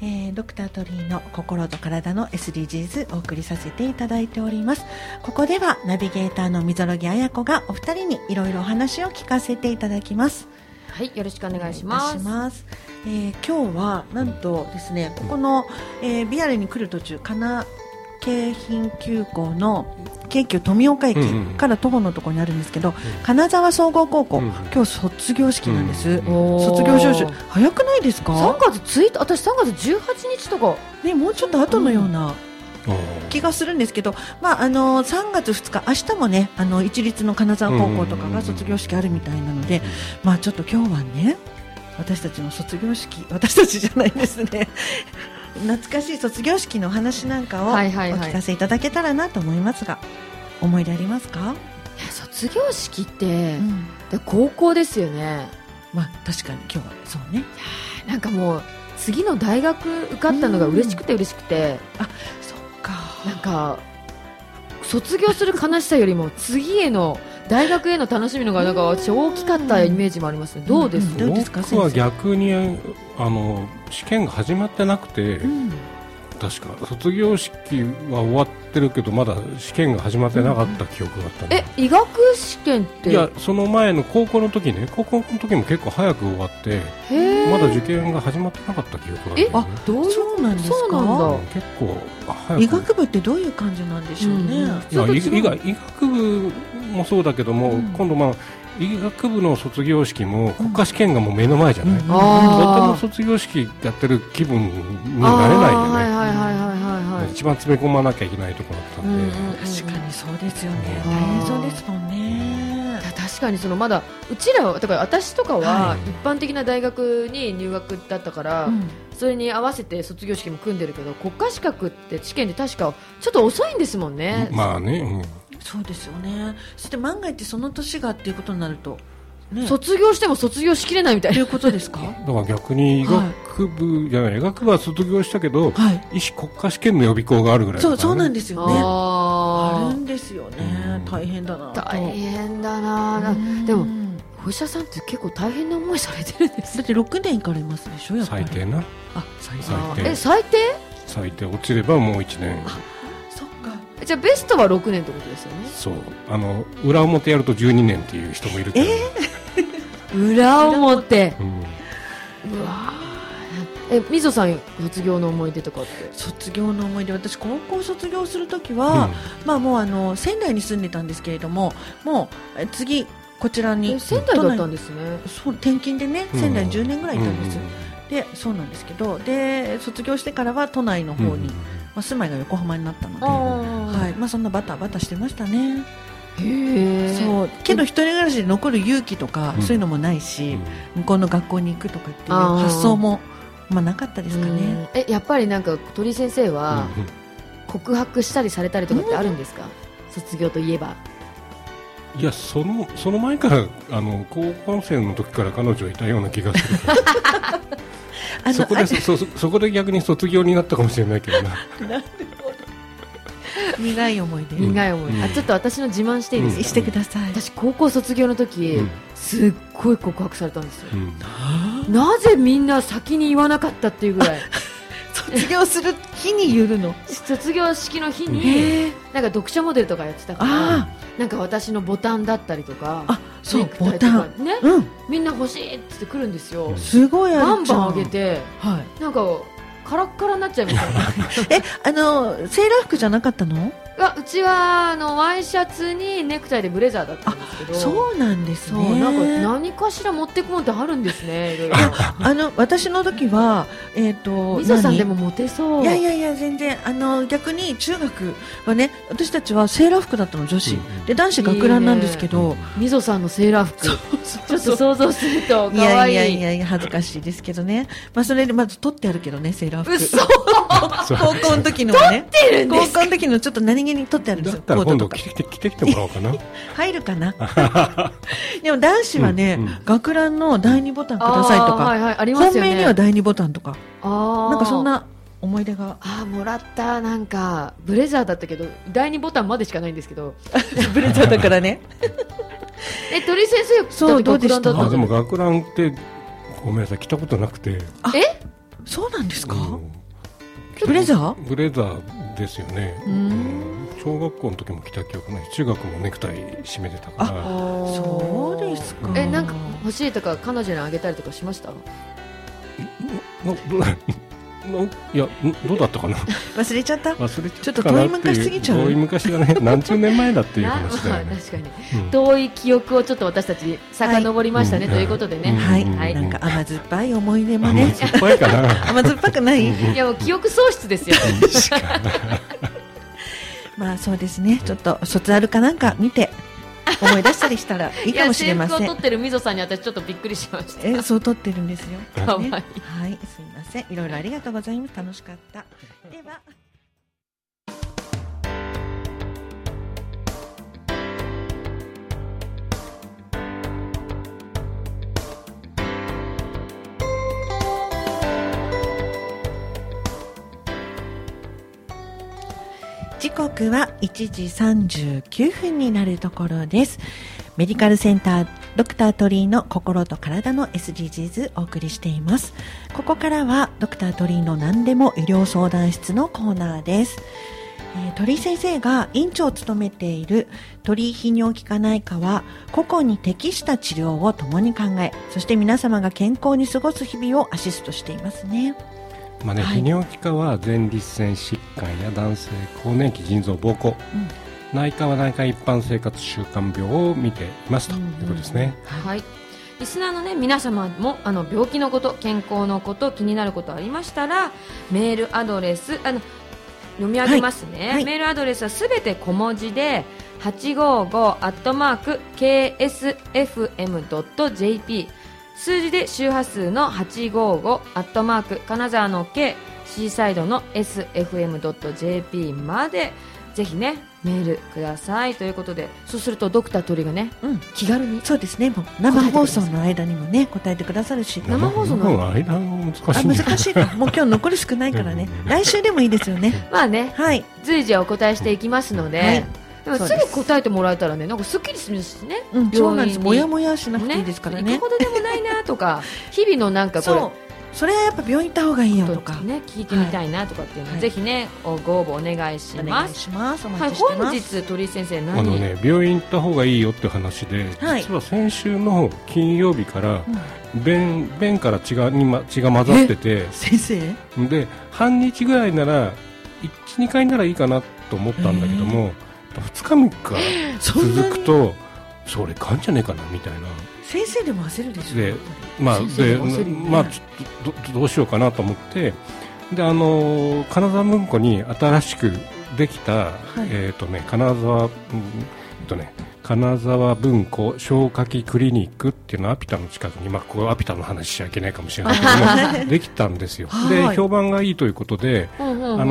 [0.00, 4.86] えー、ドクタートリーの心と体の SDGs お送りさせていただいております。
[5.22, 10.48] ここではナビゲーターの溝呂木彩子がお二人にいろいろお話を聞かせていただきます。
[10.90, 12.24] はいよろしくお願いします。
[12.24, 12.64] ます。
[13.06, 15.66] えー、今日はなんとですねここの、
[16.02, 17.66] えー、ビアレに来る途中かな
[18.20, 19.94] 京浜急行の
[20.28, 21.20] 京急富岡駅
[21.56, 22.94] から徒歩のところにあるんですけど、うん。
[22.94, 26.24] うん、金沢総合高校、うん、今日卒業式なんです、うん、
[26.60, 30.00] 卒業証書早くないですか？3月1日私3月18
[30.38, 30.76] 日とか。
[31.04, 32.34] ねもうちょっと後のような、
[33.28, 39.82] 気がするんですけど、まあ、あの3月2日、明日もねあの一律の金沢高校とかが卒業式あるみたいなので、
[40.24, 41.36] まあ、ちょっと今日はね
[41.98, 44.68] 私たちの卒業式私たちじゃないですね
[45.54, 49.98] 懐かしい卒業式の話なんかをお聞かせいただけたらなと思いますが、
[50.60, 51.54] 思い出ありますか？
[52.10, 55.48] 卒業式って、うん、高校ですよね。
[55.92, 56.84] まあ確かに今日は。
[57.04, 57.44] そうね。
[58.06, 58.62] なんかもう
[58.96, 62.08] 次の大学受かったのが嬉しくて嬉しくて、うん、あ
[62.40, 62.92] そっか。
[63.26, 63.78] なんか
[64.82, 70.64] 卒業する悲しさよりも次への大学への楽しみのがなんか私大きかったイメージもありますね。
[70.66, 71.16] どうです？
[71.16, 71.50] どうです？
[71.50, 71.62] か？
[71.62, 72.58] 僕は逆にあ
[73.30, 75.72] の試験が始まってなくて、うん、
[76.38, 76.86] 確か。
[76.86, 83.10] 卒業式は終わってるけどまだ試験が始まってなかった記憶があったえ医学試験って？
[83.10, 84.88] いやその前の高校の時ね。
[84.94, 86.80] 高校の時も結構早く終わって
[87.50, 90.76] まだ受験が始まってなかった記憶がある、ね、あどうそうなんですか
[91.52, 91.96] 結構
[92.26, 92.62] 早く。
[92.62, 94.72] 医学部ってどういう感じなんでしょうね、うん、いや
[95.64, 96.52] 医学部
[96.92, 98.34] もそうだけども、うん、今度まあ
[98.78, 111.02] 医学部の卒業式も国家試験がもう目の前じゃない、うん、とても卒業式やってる気分になれないよね、はいはいはい、一番詰め込まなきゃいけないところだったんで、うんうん、確かにそうですよね。
[111.04, 112.58] 大変そうですもんね。
[113.16, 124.48] 確かにそのまだうちらはだから私とかは一般的な大学に入学だったから、はい、それに合わせて卒業式も組んでるけど国家資格って試験で確かちょっと遅いんですもんね。
[124.50, 125.22] まあね、
[125.60, 126.54] そうですよね。
[126.76, 128.98] そして万が一その年がっていうことになると
[129.50, 131.38] ね、卒業しても卒業しきれないみたいな。
[131.38, 132.00] いうことですか？
[132.26, 138.74] だから逆に医学部じゃない、はい、医学部は卒業したけど、はい、医師国家試験の予備校があるぐらい、ね、そうそうなんですよね。
[138.78, 141.02] あるんですよね。
[141.10, 143.34] 大変だな大変だな。
[143.66, 143.86] でも
[144.46, 148.44] お医者さんって結構大変な思いされてるんですだって6年行かれますでしょやっぱり。
[148.46, 148.78] 最低な。
[149.14, 149.58] あ最
[150.04, 150.10] 低。
[150.10, 150.58] え最低？
[151.06, 151.46] 最低。
[151.46, 152.62] 落ちればもう1年
[154.08, 155.68] じゃあベストは6年ってことですよね。
[155.68, 155.94] そう。
[156.30, 158.88] あの裏表やると12年っていう人もいるけど、え？
[160.14, 162.94] ー、 裏表、うん、うわ
[163.90, 166.08] えみぞさん卒業の思い出とかって？
[166.12, 167.12] 卒業の思い出。
[167.12, 169.10] 私高校卒業する時は、
[169.42, 173.06] うん、まあもうあの仙台に住んでたんですけれどももう次
[173.38, 174.00] こちらに。
[174.00, 174.96] 仙台だったんですね。
[175.26, 179.18] そう転勤でね仙台に10年ぐらいいたんです、うん、でそうなんですけど。
[179.18, 181.52] で卒業してからは都内の方に、ま
[181.98, 184.12] あ、住まいが横浜になったので、はい。
[184.18, 185.84] まあ、そんなバタバタしてましたね。
[186.40, 187.48] へそう。
[187.64, 190.58] けど一人暮らしで残る勇気とか、そういうのもないし、
[190.94, 193.20] 向こうの学校に行くとかっていう発想も
[193.70, 194.88] まあなかったですかね。
[194.94, 196.86] えやっぱりなんか鳥先生は
[197.66, 199.62] 告白したりされたりとかってあるんですか、
[200.10, 200.96] 卒業といえば。
[202.18, 206.78] いやそのその前からあの高校生の時から彼女いたような気がする
[208.54, 211.50] そこでそそこで逆に卒業になったかもしれないけどな。
[213.78, 217.30] 苦い思い出、苦い思い出、あちょっと私の自慢していいですか、してください。
[217.30, 218.80] 私高校卒業の時、
[219.14, 220.88] すっごい告白されたんですよ、
[221.88, 224.40] なぜみんな先に言わなかったっていうぐらい
[225.30, 226.94] 卒業する日に言うの。
[227.06, 230.88] 卒業式の日になんか読者モデルとかやってたから
[231.18, 234.44] なんか私のボタンだったりとかあそうボタン。
[234.44, 236.76] ね、うん、みんな欲しいって来るんですよ。
[236.76, 239.20] すごいバンバンあげて、はい、なんか
[239.84, 240.72] カラッカラになっちゃいま
[241.30, 243.72] した えあのセーラー服じゃなかったの？
[244.16, 247.74] うちはあのワイシャツにネクタイでブレザーだったんですけど。
[247.74, 249.00] そうなんですね。
[249.00, 251.54] なんか何かしら持ってくもんってあるんですね。
[251.54, 251.76] いろいろ。
[252.20, 255.82] あの私の時はえっ、ー、とみぞさんでもモテそう。
[255.82, 258.34] いやいやいや全然あの逆に中学
[258.66, 262.56] はね私たちはセーラー服だったの女子、うん、で男子学ランなんですけど。
[262.76, 263.86] みぞさんのセーラー服。
[263.86, 266.12] ちょっと想像すると可愛い。
[266.12, 267.88] いやいやいや恥ずかしいですけどね。
[268.14, 270.38] まあそれでまず取ってあるけどねセーラー服。
[271.08, 272.28] 高校の時のね。
[272.68, 276.34] 高校の時のちょっと何気に取ってあるんですよだったら今度着て着てきてもらおうかな。
[276.76, 277.34] 入るかな？
[278.62, 282.34] でも男子はね、うんうん、学ランの第二ボタンくださいとか、はいに
[282.84, 283.76] は第二ボタンとか。
[284.02, 285.06] なんかそんな
[285.40, 285.96] 思い出が。
[286.00, 290.34] ああもらったなんかブレザーだったけど第二ボタンまでしかないんですけど。
[290.92, 291.80] ブレザーだからね。
[293.12, 294.88] え鳥先生そうどうでした？
[294.88, 295.94] でも学ランって
[296.64, 297.78] ごめんなさい着たことなくて。
[298.14, 298.40] え？
[298.84, 299.54] そうなんですか、
[300.86, 301.34] ブレザー？
[301.48, 302.94] ブレザーですよね、
[304.02, 307.42] 小学校の時も着た記憶ない中学もネクタイ締めてたから。
[307.94, 309.12] そうですか。
[309.16, 311.72] えなんか欲しいとか彼女にあげたりとかしました？
[315.14, 315.26] いや
[315.66, 316.16] どうだったかな？
[316.56, 317.10] 忘れちゃった？
[317.12, 321.36] 忘れちゃったちょっと遠い昔すぎちゃう遠い昔だね何十年前だっていう話だよね。
[321.36, 321.62] 確かに、
[322.02, 327.82] うん、遠い記憶をちょっと私たち遡りましたね、はい、ということでね、はい、はい、なんか甘酸っぱい思い出もね。
[327.84, 328.88] 甘酸っぱいかな。
[328.90, 329.64] 甘酸っぱくない。
[329.64, 331.16] いやもう記憶喪失ですよ。
[333.76, 335.78] まあそうですねちょっと卒アルかなん。
[335.78, 336.30] か見て
[337.00, 338.82] 思い出したりしたらいいかもしれません。
[338.82, 340.88] いを取ってるみぞさんに私ちょっとびっくりしました。
[340.88, 341.98] えそう取ってるんですよ。
[342.26, 342.58] はい、は
[343.08, 343.86] い、すみません。
[343.90, 344.96] いろいろありがとうございます。
[344.96, 345.64] 楽しかった。
[346.10, 346.40] では。
[363.38, 364.42] 刻は1時
[365.22, 366.98] 39分になるところです。
[367.56, 372.52] メディカルセンタードクタートリーの心と体の SDGs お送りしています。
[372.94, 377.22] ここからはドクタートリーの何でも医療相談室のコーナーです。
[377.94, 380.48] えー、鳥居先生が院長を務めている
[380.82, 388.74] 鳥居泌尿器科内科は個々に適した治療を共に考えそして皆様が健康に過ごす日々をアシストしていますね。
[389.44, 392.50] まあね、はい、泌尿器科は前立腺疾患や男性
[392.82, 393.92] 更年期腎臓膀胱、う。
[393.92, 393.94] ん、
[394.72, 397.96] 内科は内科一般生活習慣病を見ていますと。
[397.96, 399.24] いうことですね、はい。
[399.80, 404.50] リスナーの、ね、皆様もあの病気のこと健康のこと気になることありましたら
[404.90, 406.20] メールアドレスあの
[406.96, 407.90] 読み上げますね、はい。
[407.90, 410.04] はい、メールアドレスはすべて小文字で
[410.40, 415.08] 855アットマーク KSFM.jp
[415.58, 423.12] 数字で周波数の855アットマーク金沢の K シーサイドの SFM.jp まで
[423.54, 425.34] ぜひねメールください。
[425.34, 428.70] ということでそうするとドクター鳥がね、うん、気軽にそうですね。
[428.70, 431.42] もう生放送の間にもね答えてくださるし。
[431.46, 433.02] 生放送の間難しい。
[433.06, 433.86] あ難しいか。
[433.96, 435.28] もう今日残り少ないからね。
[435.44, 436.68] 来週でもいいですよね。
[436.70, 443.20] まあね、はい、随時お答えしていきますので、はいすぐ答えてもらえたらねなんかすっきりするしね、うん、そうなんです。
[443.20, 444.74] もやもやしなくていいですからね。
[444.74, 447.48] いかほどでもないなとか 日々のなんかこれ。
[447.70, 449.34] それはやっぱ病院行った方がいいよとか。
[449.34, 453.14] ね聞いてみたいなとかっていうのは、はい、ぜひねご応募お願いします。
[453.14, 453.68] します。
[453.68, 460.24] はい、本日鳥居先生何あのね病院行った方がいいよって話で、はい、実は先週の金曜日から、
[460.74, 464.48] うん、便便から血がに、ま、血が混ざってて先生？
[464.48, 466.12] で半日ぐらいなら
[466.96, 469.12] 12回ならいいかなと思ったんだけども、
[469.54, 471.74] 2日3日続くと
[472.26, 473.60] それかんじゃねえかなみたいな。
[474.02, 475.34] 先生でも焦るでしょで
[475.78, 479.12] まあで、まあちょっとどうしようかなと思って。
[479.72, 482.32] であの金沢文庫に新しく
[482.76, 496.06] できた、はい、えっ、ー、とね金沢、うん、えっとね金沢文庫消化器クリニックっていうのはアピタの近くに、まあ、ここアピタの話しちゃいけないかもしれないけども できたんですよ、はい、で評判がいいということで、あの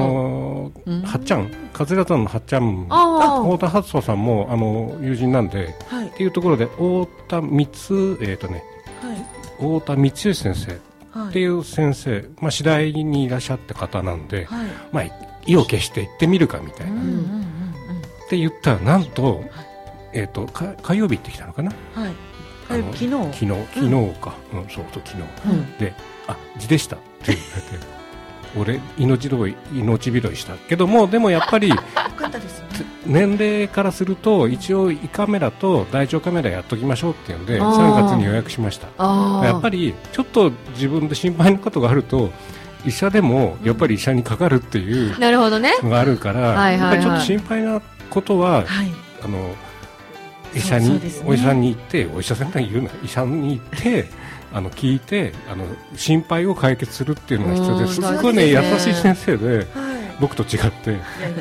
[1.03, 8.63] はっちゃん桂田のはっちゃん太田初さんもあの友人なんで、はい、っていうところで太田光えっ、ー、とね、
[9.01, 9.25] はい、
[9.57, 10.71] 太田光義先生
[11.27, 15.05] っていう先生、まあ、次第にいらっしゃった方なんで、はい、まあ、
[15.45, 19.43] 意を決して行ってみるかみたいな、って言ったらなんと
[20.13, 20.45] えっ、ー、と
[20.81, 21.71] 火曜日行ってきたのかな？
[21.93, 22.13] はい。
[22.69, 23.09] 昨日？
[23.09, 25.93] 昨日昨日か、うん、うん、そうそう昨日、うん、で
[26.27, 26.97] あ字でした。
[26.97, 27.96] って言われて。
[28.55, 31.71] 俺命拾い命拾いしたけどもでもやっぱり
[33.05, 38.87] 年齢からすると一応胃カメラと大腸カメラやっときましょうっていうんで3月に予約しました。
[39.43, 42.31] やっぱりちょっと自分で心配なことがあると
[42.85, 48.91] 医者でもやっぱり医者にかかるっていうのがあるから、やっぱりちょっと心配なことは、はい、
[49.23, 49.55] あの
[50.55, 54.09] 医者に、ね、お医者に行ってお医者さんが言うな医者に行って
[54.53, 57.95] あの聞いてあの心配を解決するっていうのが必要です。
[57.95, 59.67] すごいね優しい先生で、はい、
[60.19, 60.91] 僕と違って。
[60.91, 61.37] いやいや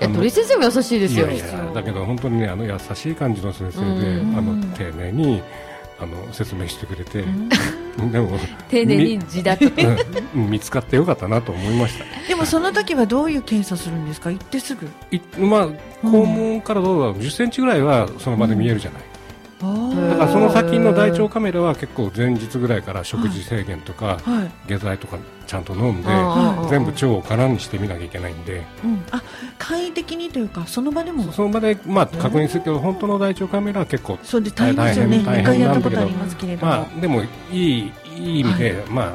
[0.00, 1.26] いや鳥先生も優しいですよ。
[1.74, 5.42] だけど本当にねあの優しい感じの先生であの丁寧に
[5.98, 7.24] あの説明してくれて、
[8.10, 9.70] でも丁寧に字だけ
[10.34, 12.04] 見つかってよかったなと思いました。
[12.28, 14.30] でもその時はどういう検査するんですか？
[14.30, 14.88] 行ってすぐ。
[15.10, 15.68] い、まあ、
[16.04, 19.02] 肛門からどうだろう、うん、10センチぐらいはその場で見えるじゃない、
[20.10, 26.08] だからその先の大腸カメラは結構前日ぐらいから食事制限とか、はい、下剤とかちゃんと飲んで、
[26.70, 29.22] 全部腸を空にしてみなきゃいけないんで、うん、あ
[29.58, 31.30] 簡易的にというかその場でも。
[31.32, 36.08] その場で、まあ、確認するけど、本当の大腸カメラは結構そうで大変、ね、大変なんだけど。
[36.60, 37.22] まあ、でも
[37.52, 39.14] いいいい意味で、ま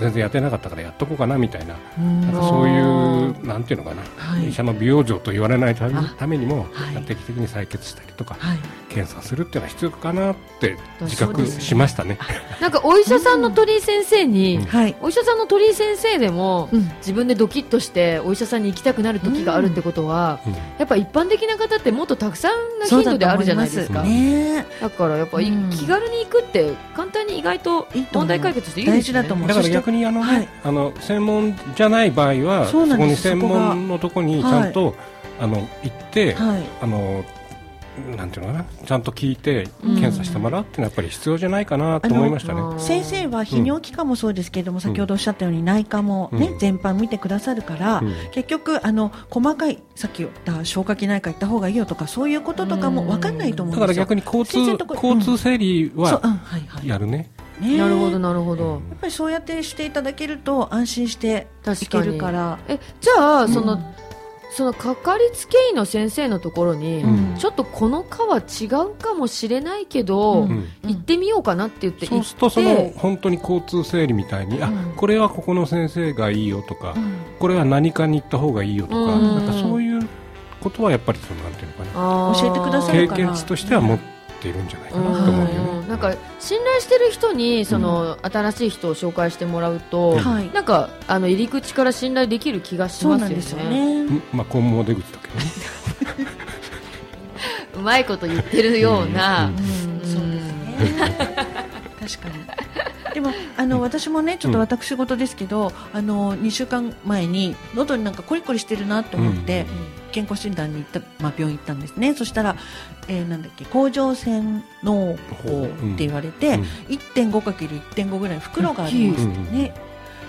[0.00, 1.74] 全然やってなかったからやっとこうかなみたいな。
[1.98, 12.18] なんかそういうなんていうのかな、はい、医者の美容嬢と言われないためにも、はい、定期的に採血したりとか、はい、検査するっていうのは必要かなって自覚しましたね。
[12.60, 23.94] なんかお医者さんの鳥居先生に、うん、お医者さんの鳥居先生でも、うん、自分でドキッとしてお医者さんに行きたくなる時があるってことは、うん、やっぱ一般的な方ってもっとたくさんの頻度であるじゃないですか。
[23.94, 29.22] だね、だからやっぱ、気軽に行くって簡単に意外と問題解決していいですね。
[29.22, 34.94] だから逆にあの、はい、あの専門じゃない場合はそこに専門のところにちゃんと、はい、
[35.40, 37.24] あの行って、はい、あの
[38.16, 53.86] なんていうのかなちゃんと聞いて検査してもらうっていうのはやっぱり必要じゃないかなと思いましたね、うん、先生は泌尿器科もそうですけれども、うん、先ほどおっしゃったように内科もね、うん、全般見てくださるから、結局あの細かいさっき言った消化器内科行った方がいいよとかそういうこととかも分かんないと思うんですよ。
[53.86, 54.58] だから逆に交通
[54.94, 56.20] 交通整理は
[56.82, 58.72] やるね、ね、なるほどなるほど。
[58.72, 61.46] やっぱりそうやってしていただけると安心して
[61.80, 62.58] いけるから。
[62.68, 63.78] えじゃあその、
[64.54, 76.94] そのかかりつけ医の先生のところに、うん、ちょっとこの科は違うかもしれないけど、うん、行ってみようかなって言ってそうするとその本当に交通整理みたいに、うん、あこれはここの先生がいいよとか、
[77.40, 80.08] これは何かに行った方がいいよとか,、なんかそういう
[80.60, 82.40] ことはやっぱりそのなんていうのかな。
[82.40, 84.13] 教えてくださる経験値としては持って
[84.48, 85.24] いるんじゃないかな。
[85.24, 85.88] と思うよね。
[85.88, 94.04] なんか信頼してる人にその、新しい人を紹介してもらうと、なんかあの入り口から信頼できる気がしますよね。
[94.04, 94.22] ね。
[94.32, 95.44] まあ今後出口だけどね。
[97.76, 99.50] うまいこと言ってるような。
[100.02, 100.96] そうですね。
[102.00, 102.44] 確かに。
[103.14, 109.66] でもあの、私もねちょっと私事ですけど、あの2週間前に喉になんかコリコリしてるなと思って、
[110.14, 112.14] 健康診断に行った、まあ、病院行ったんですね。
[112.14, 112.54] そしたら、
[113.08, 116.62] えー、なんだっけ甲状腺脳胞って言われて、うん、
[117.32, 119.74] 1.5×1.5 ぐらい袋がありますね。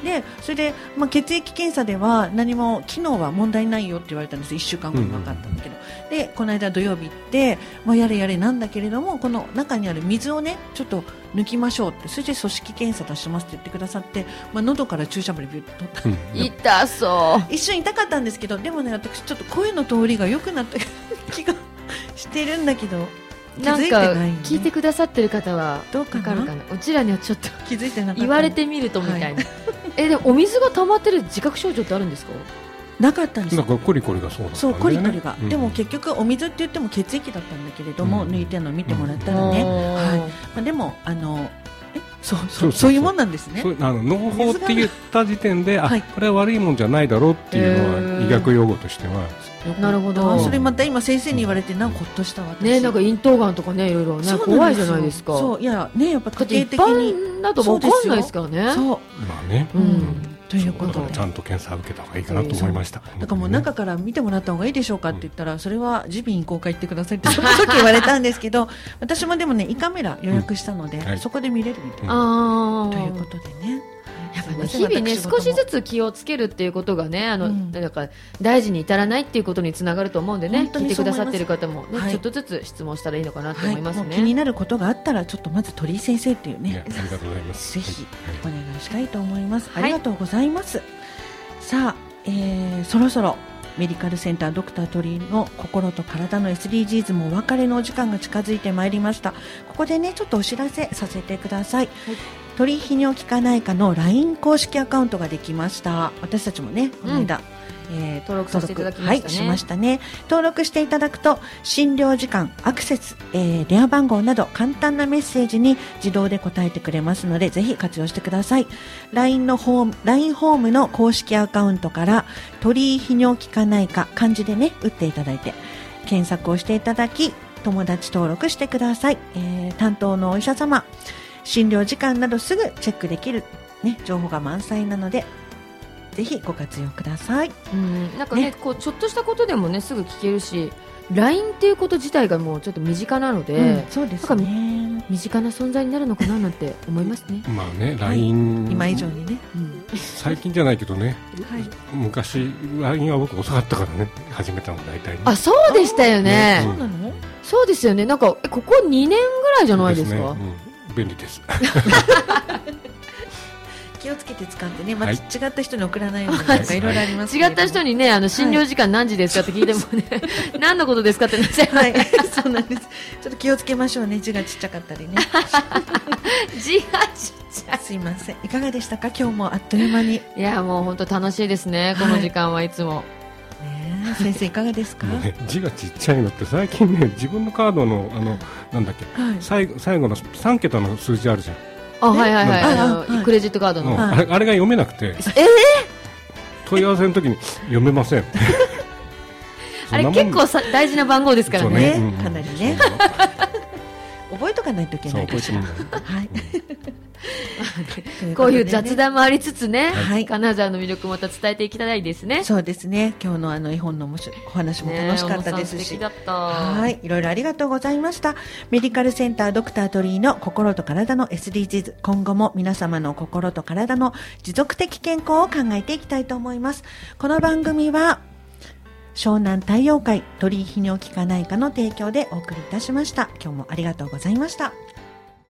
[0.03, 4.55] でそれで、まあ、血液検査では何も機能は問題ないよって言われたんです。
[4.55, 5.81] 1週間後に分かったんだけど、うん、
[6.15, 11.03] でこの間土曜日行って、まあ、やれやれなんだけれどもこの中にある水をねちょっと
[11.35, 17.45] 抜きましょうってそれで組織検査出しますって言ってくださって、まあ、喉から注射針ビュッと取った、うん、痛そう。
[17.53, 20.77] 一瞬痛かったんですけどでもね私ちょっと声の通りが良くなった
[21.33, 21.53] 気が
[22.15, 23.07] してるんだけど
[23.61, 24.01] なんか
[24.43, 26.63] 聞いてくださってる方はどうかかるかな？
[26.73, 29.45] うちらにはちょっと気づいてなかった言われてみるとみたいな、はい、
[29.97, 32.31] えでもお水が溜まってる自覚症状ってあるんですか？
[32.99, 40.27] なかったんですなんかコリコリがそうだ、ね、そうコリコリが、うん、でも結局お水って言っても血液だったんだけれども、うん、抜いてるのを見てもらったらね、うん、はいま
[40.57, 41.49] あ、でもあの
[42.21, 43.61] そうそうそういうもんなんですね。
[43.79, 49.27] あの農法って言った時点で、あ、はい、これは悪いもんじゃないだろうっていうのは医学用語としては。
[49.79, 50.39] なるほど。
[50.39, 52.55] それまた今先生に言われてなんかほっとしたわ。
[52.61, 55.37] ねなんか咽頭がんとかねいろいろね怖いじゃないですか。
[55.37, 58.73] そういやねやっぱ家庭的にだとわかんないですからね。
[58.73, 58.87] そう。
[59.27, 59.67] まあね。
[59.75, 60.34] うん。
[60.61, 61.11] ということで。
[61.11, 63.01] ちゃんと検査を受けた方がいいかなと思いました。
[63.19, 68.67] だからもう中から見てもらった方がいいでしょうかって言ったら、それは耳鼻咽喉科行ってくださいってその時言われたんですけど
[68.99, 73.94] 私もでもね胃カメラ予約したので、そこで見れるみたいな、ということでね
[74.35, 78.09] やっぱね日々ね少しずつ気をつけるっていうことがねあの、うん、なんか
[78.41, 86.83] 大事に至らないっていうことにつながると思うんでね聞いてくださってる方もね、はい、ちょっとずつ質問したらいいのかなと思いますね、はい、気になることがあったらちょっとまず鳥居先生っていうね。
[86.85, 87.73] ありがとうございます。
[87.79, 88.05] ぜひ
[88.41, 90.81] お願いしたいと思います、ありがとうございます、
[91.61, 91.95] さあ、
[92.25, 93.37] えー、そろそろ
[93.77, 99.31] メディカルセンタードクター鳥居の心と体の SDGs もお別れのお時間が近づいてまいりました。
[99.67, 106.11] ここでねちょっとお知らせさせてください、はい鳥泌尿器科内科の LINE 公式アカウントができました。
[106.21, 107.41] 私たちもねこの間、
[107.91, 109.99] うん、えー、登録させていただきました、ね、はい、しましたね。
[110.29, 118.67] 登録していただくと診療時間アクセス、えー、電話番号など簡単なメッセージに自動で答えてくれますのでぜひ活用してください。
[119.11, 122.25] LINE のホーム LINE ホームの公式アカウントから
[122.61, 125.53] 鳥泌尿器科内科漢字でね打っていただいて
[126.05, 130.85] 検索をしていただき友達登録してください、えー、担当のお医者様
[131.45, 133.43] 診療時間などすぐチェックできる、
[133.83, 135.25] ね、情報が満載なので
[136.13, 137.51] ぜひご活用ください。
[137.73, 140.71] うんなんかね、ね、こうちょっとしたことでもねすぐ聞けるし
[141.13, 145.03] LINE っていうこと自体がもうちょっと身近なので、うん、そうですね。
[145.07, 147.43] 身近な存在になるのかななんて思いますね。
[147.53, 151.15] まあね LINE、はい、今以上にね、うん、最近じゃないけどね、
[151.49, 152.49] はい、昔
[152.81, 157.13] LINE は僕遅かったからね始めたの大体、ね、あそうでしたよね、そうなの？
[157.43, 158.05] そうですよね。
[158.05, 159.15] なんかここ2年ぐ
[159.57, 160.35] らいじゃないですか？
[160.95, 161.41] 便利です。
[164.01, 165.17] 気をつけて使ってね、また違
[165.49, 166.79] った人に送らないようにとかい。
[166.79, 170.21] ろいろあります、違った人にね、あの診療時間何時ですかって聞いてもね、
[170.61, 171.85] 何のことですかってなっちゃいます。
[171.85, 172.05] はい、
[172.43, 172.81] そうなんです。
[172.81, 175.15] ちょっと気をつけましょうね、字がちっちゃかったりね。
[176.59, 177.79] 字がちっゃい。
[177.81, 178.35] すいません。
[178.43, 179.07] いかがでしたか？
[179.07, 180.21] 今日もあっという間に。
[180.37, 183.03] いやもう本当楽しいですねこの時間はいつも、ね、
[184.13, 188.37] 先生いかがですか、ね、字がちっちゃいのって最近ね自分のカードのあの
[188.71, 191.57] なんだっけ、はい、最後最後の3桁の数字あるじゃん。
[192.01, 192.63] あはいはいはい。
[192.63, 195.07] あの、はい、クレジットカードの、あれあれが読めなくて。
[195.07, 195.17] えー、
[196.65, 198.25] 問い合わせの時に読めません。
[199.91, 202.77] あれ結構さ大事な番号ですからね、ね、かなりね
[204.35, 205.61] 覚えとかないといけないかしら。
[205.61, 205.65] は
[206.21, 206.29] い。
[208.35, 212.43] こういう雑談もありつつね、はい、金沢の魅力また伝えていきたいですね。
[212.43, 213.13] そうですね。
[213.21, 218.35] 今日のあの絵本のお話も楽しかったですし、はい、いろいろありがとうございました。
[218.71, 224.13] メディカルセンタードクター鳥居の心と体の SDGs、今後も皆様の心と体の
[224.43, 226.83] 持続的健康を考えていきたいと思います。
[227.17, 228.19] この番組は
[229.15, 233.29] 湘南太陽会鳥居泌尿器科内科の提供でお送りいたしました。
[233.41, 234.73] 今日もありがとうございました。